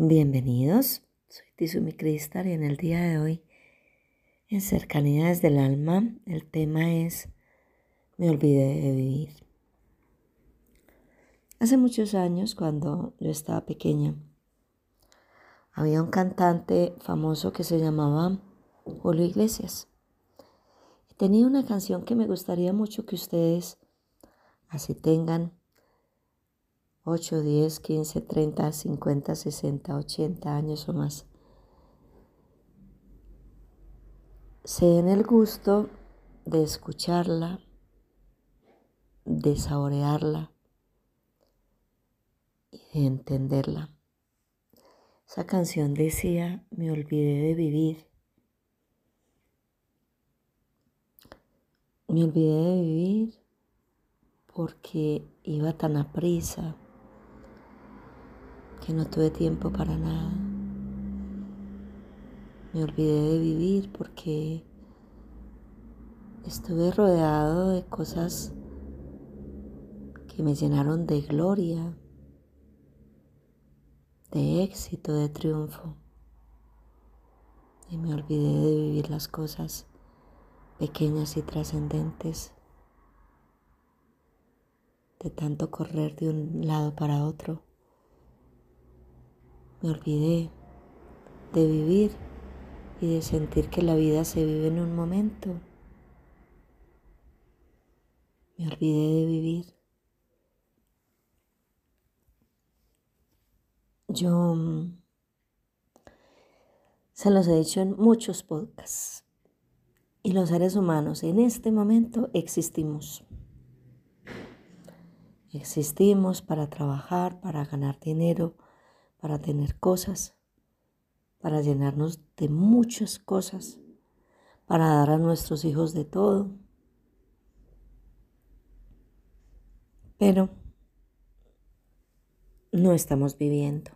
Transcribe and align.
Bienvenidos, 0.00 1.02
soy 1.28 1.46
Tizumi 1.56 1.92
Cristal 1.92 2.46
y 2.46 2.52
en 2.52 2.62
el 2.62 2.76
día 2.76 3.00
de 3.00 3.18
hoy, 3.18 3.42
en 4.48 4.60
Cercanías 4.60 5.42
del 5.42 5.58
Alma, 5.58 6.04
el 6.24 6.48
tema 6.48 6.94
es 6.94 7.28
Me 8.16 8.30
olvidé 8.30 8.80
de 8.80 8.92
vivir. 8.92 9.30
Hace 11.58 11.76
muchos 11.76 12.14
años, 12.14 12.54
cuando 12.54 13.14
yo 13.18 13.28
estaba 13.28 13.66
pequeña, 13.66 14.14
había 15.72 16.00
un 16.00 16.10
cantante 16.10 16.94
famoso 17.00 17.52
que 17.52 17.64
se 17.64 17.80
llamaba 17.80 18.38
Julio 18.84 19.24
Iglesias. 19.24 19.88
Tenía 21.16 21.44
una 21.44 21.66
canción 21.66 22.04
que 22.04 22.14
me 22.14 22.28
gustaría 22.28 22.72
mucho 22.72 23.04
que 23.04 23.16
ustedes, 23.16 23.78
así 24.68 24.94
tengan 24.94 25.57
8, 27.10 27.40
10, 27.40 27.80
15, 27.80 28.20
30, 28.20 28.70
50, 28.70 29.34
60, 29.34 29.96
80 29.96 30.54
años 30.54 30.86
o 30.90 30.92
más. 30.92 31.24
Se 34.64 34.84
den 34.84 35.08
el 35.08 35.24
gusto 35.24 35.88
de 36.44 36.62
escucharla, 36.62 37.60
de 39.24 39.56
saborearla 39.56 40.52
y 42.70 42.80
de 42.92 43.06
entenderla. 43.06 43.90
Esa 45.26 45.46
canción 45.46 45.94
decía, 45.94 46.66
me 46.70 46.90
olvidé 46.90 47.40
de 47.40 47.54
vivir. 47.54 48.06
Me 52.06 52.24
olvidé 52.24 52.64
de 52.64 52.82
vivir 52.82 53.34
porque 54.54 55.26
iba 55.42 55.72
tan 55.72 55.96
a 55.96 56.12
prisa 56.12 56.76
que 58.84 58.92
no 58.92 59.06
tuve 59.06 59.30
tiempo 59.30 59.70
para 59.70 59.96
nada. 59.96 60.30
Me 62.72 62.84
olvidé 62.84 63.32
de 63.32 63.38
vivir 63.38 63.92
porque 63.92 64.64
estuve 66.44 66.90
rodeado 66.92 67.70
de 67.70 67.84
cosas 67.86 68.52
que 70.28 70.42
me 70.42 70.54
llenaron 70.54 71.06
de 71.06 71.22
gloria, 71.22 71.96
de 74.30 74.62
éxito, 74.62 75.12
de 75.12 75.28
triunfo. 75.28 75.96
Y 77.90 77.96
me 77.96 78.14
olvidé 78.14 78.60
de 78.60 78.74
vivir 78.76 79.10
las 79.10 79.28
cosas 79.28 79.86
pequeñas 80.78 81.36
y 81.36 81.42
trascendentes, 81.42 82.52
de 85.20 85.30
tanto 85.30 85.70
correr 85.70 86.14
de 86.16 86.28
un 86.28 86.66
lado 86.66 86.94
para 86.94 87.24
otro. 87.24 87.67
Me 89.80 89.90
olvidé 89.90 90.50
de 91.52 91.66
vivir 91.66 92.10
y 93.00 93.14
de 93.14 93.22
sentir 93.22 93.70
que 93.70 93.82
la 93.82 93.94
vida 93.94 94.24
se 94.24 94.44
vive 94.44 94.66
en 94.66 94.80
un 94.80 94.96
momento. 94.96 95.60
Me 98.56 98.66
olvidé 98.66 99.20
de 99.20 99.26
vivir. 99.26 99.66
Yo 104.08 104.54
mm, 104.56 104.98
se 107.12 107.30
los 107.30 107.46
he 107.46 107.54
dicho 107.54 107.80
en 107.80 107.96
muchos 107.96 108.42
podcasts. 108.42 109.24
Y 110.24 110.32
los 110.32 110.48
seres 110.48 110.74
humanos 110.74 111.22
en 111.22 111.38
este 111.38 111.70
momento 111.70 112.30
existimos. 112.34 113.24
Existimos 115.52 116.42
para 116.42 116.68
trabajar, 116.68 117.40
para 117.40 117.64
ganar 117.64 118.00
dinero, 118.00 118.56
para 119.20 119.40
tener 119.40 119.78
cosas, 119.78 120.36
para 121.38 121.60
llenarnos 121.60 122.20
de 122.36 122.48
muchas 122.48 123.18
cosas, 123.18 123.78
para 124.66 124.86
dar 124.86 125.10
a 125.10 125.18
nuestros 125.18 125.64
hijos 125.64 125.94
de 125.94 126.04
todo. 126.04 126.50
Pero 130.18 130.50
no 132.72 132.92
estamos 132.92 133.38
viviendo. 133.38 133.90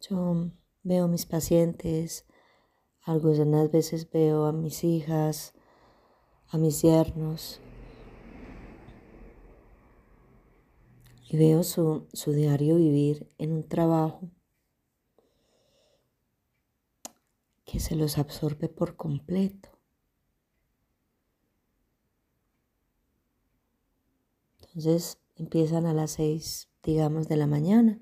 Yo 0.00 0.50
veo 0.82 1.04
a 1.04 1.08
mis 1.08 1.26
pacientes, 1.26 2.26
algunas 3.02 3.70
veces 3.70 4.10
veo 4.10 4.46
a 4.46 4.52
mis 4.52 4.84
hijas, 4.84 5.54
a 6.48 6.58
mis 6.58 6.82
yernos, 6.82 7.60
y 11.32 11.38
veo 11.38 11.62
su, 11.62 12.08
su 12.12 12.32
diario 12.32 12.76
vivir 12.76 13.26
en 13.38 13.52
un 13.52 13.66
trabajo 13.66 14.30
que 17.64 17.80
se 17.80 17.96
los 17.96 18.18
absorbe 18.18 18.68
por 18.68 18.96
completo. 18.96 19.70
Entonces 24.60 25.20
empiezan 25.36 25.86
a 25.86 25.94
las 25.94 26.10
seis, 26.10 26.68
digamos, 26.82 27.28
de 27.28 27.38
la 27.38 27.46
mañana, 27.46 27.98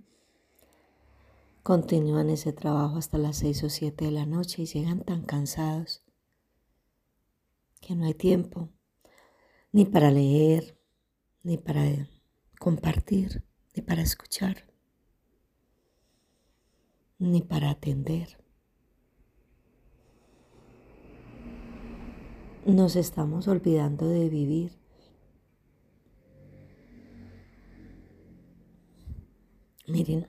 continúan 1.63 2.31
ese 2.31 2.53
trabajo 2.53 2.97
hasta 2.97 3.17
las 3.17 3.37
seis 3.37 3.63
o 3.63 3.71
siete 3.71 4.07
de 4.07 4.11
la 4.11 4.27
noche 4.27 4.63
y 4.63 4.67
llegan 4.67 5.05
tan 5.05 5.23
cansados 5.23 6.03
que 7.81 7.95
no 7.95 8.07
hay 8.07 8.15
tiempo 8.15 8.71
ni 9.71 9.85
para 9.85 10.11
leer, 10.11 10.77
ni 11.45 11.59
para 11.59 11.87
compartir, 12.61 13.43
ni 13.75 13.81
para 13.81 14.03
escuchar, 14.03 14.67
ni 17.19 17.41
para 17.41 17.71
atender. 17.71 18.39
Nos 22.67 22.97
estamos 22.97 23.49
olvidando 23.49 24.07
de 24.07 24.29
vivir. 24.29 24.79
Miren, 29.87 30.29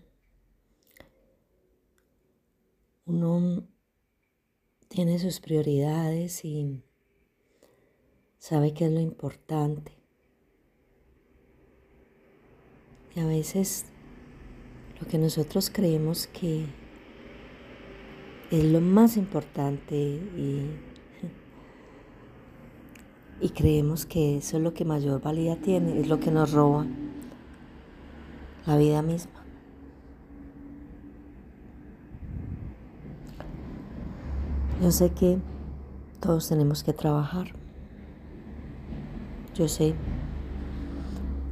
uno 3.04 3.68
tiene 4.88 5.20
sus 5.20 5.42
prioridades 5.42 6.46
y 6.46 6.82
sabe 8.38 8.74
qué 8.74 8.86
es 8.86 8.92
lo 8.94 9.02
importante. 9.02 10.01
Y 13.16 13.20
a 13.20 13.26
veces 13.26 13.86
lo 15.00 15.08
que 15.08 15.18
nosotros 15.18 15.70
creemos 15.70 16.28
que 16.28 16.66
es 18.52 18.64
lo 18.64 18.82
más 18.82 19.18
importante 19.18 19.96
y, 19.96 20.70
y 23.40 23.50
creemos 23.50 24.06
que 24.06 24.38
eso 24.38 24.58
es 24.58 24.64
lo 24.64 24.74
que 24.74 24.86
mayor 24.86 25.22
valía 25.22 25.60
tiene, 25.60 26.00
es 26.00 26.08
lo 26.08 26.20
que 26.20 26.32
nos 26.32 26.52
roba 26.52 26.86
la 28.66 28.78
vida 28.78 29.02
misma. 29.02 29.42
Yo 34.82 34.92
sé 34.92 35.12
que 35.12 35.38
todos 36.20 36.50
tenemos 36.50 36.84
que 36.84 36.94
trabajar. 36.94 37.54
Yo 39.54 39.68
sé 39.68 39.96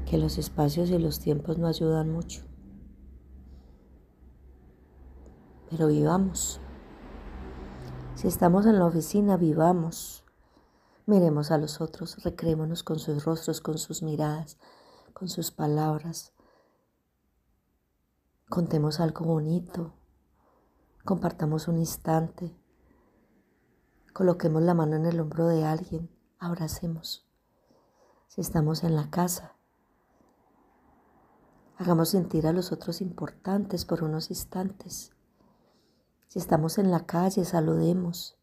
que 0.09 0.17
los 0.17 0.39
espacios 0.39 0.89
y 0.89 0.97
los 0.97 1.19
tiempos 1.19 1.59
no 1.59 1.67
ayudan 1.67 2.09
mucho. 2.09 2.41
Pero 5.69 5.85
vivamos. 5.85 6.59
Si 8.15 8.27
estamos 8.27 8.65
en 8.65 8.79
la 8.79 8.87
oficina, 8.87 9.37
vivamos. 9.37 10.25
Miremos 11.05 11.51
a 11.51 11.59
los 11.59 11.79
otros, 11.79 12.23
recrémonos 12.23 12.81
con 12.81 12.97
sus 12.97 13.23
rostros, 13.23 13.61
con 13.61 13.77
sus 13.77 14.01
miradas, 14.01 14.57
con 15.13 15.29
sus 15.29 15.51
palabras. 15.51 16.33
Contemos 18.49 18.99
algo 18.99 19.25
bonito. 19.25 19.93
Compartamos 21.05 21.67
un 21.67 21.77
instante. 21.77 22.55
Coloquemos 24.11 24.63
la 24.63 24.73
mano 24.73 24.95
en 24.95 25.05
el 25.05 25.19
hombro 25.19 25.47
de 25.47 25.65
alguien. 25.65 26.09
Abracemos. 26.39 27.29
Si 28.27 28.41
estamos 28.41 28.83
en 28.83 28.95
la 28.95 29.11
casa, 29.11 29.58
Hagamos 31.79 32.09
sentir 32.09 32.45
a 32.45 32.51
los 32.51 32.73
otros 32.73 32.99
importantes 32.99 33.85
por 33.85 34.03
unos 34.03 34.31
instantes. 34.31 35.13
Si 36.27 36.37
estamos 36.37 36.77
en 36.77 36.91
la 36.91 37.05
calle, 37.05 37.45
saludemos. 37.45 38.37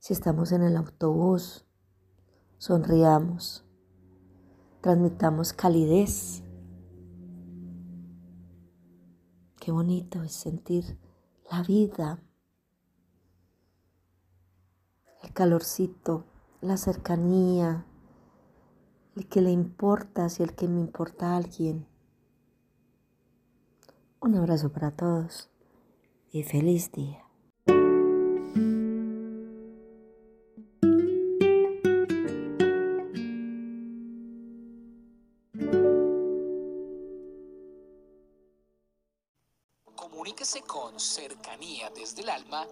Si 0.00 0.12
estamos 0.12 0.50
en 0.50 0.64
el 0.64 0.76
autobús, 0.76 1.64
sonriamos. 2.58 3.64
Transmitamos 4.80 5.52
calidez. 5.52 6.42
Qué 9.60 9.70
bonito 9.70 10.24
es 10.24 10.32
sentir 10.32 10.98
la 11.48 11.62
vida, 11.62 12.18
el 15.22 15.32
calorcito, 15.32 16.24
la 16.60 16.76
cercanía, 16.76 17.86
el 19.16 19.26
que 19.28 19.40
le 19.40 19.50
importa 19.50 20.28
y 20.38 20.42
el 20.42 20.54
que 20.54 20.68
me 20.68 20.80
importa 20.80 21.32
a 21.32 21.36
alguien. 21.36 21.86
Un 24.20 24.36
abrazo 24.36 24.70
para 24.72 24.92
todos 24.92 25.50
y 26.30 26.44
feliz 26.44 26.92
día. 26.92 27.18
Comuníquese 39.96 40.62
con 40.62 40.98
cercanía 40.98 41.90
desde 41.90 42.22
el 42.22 42.30
alma 42.30 42.66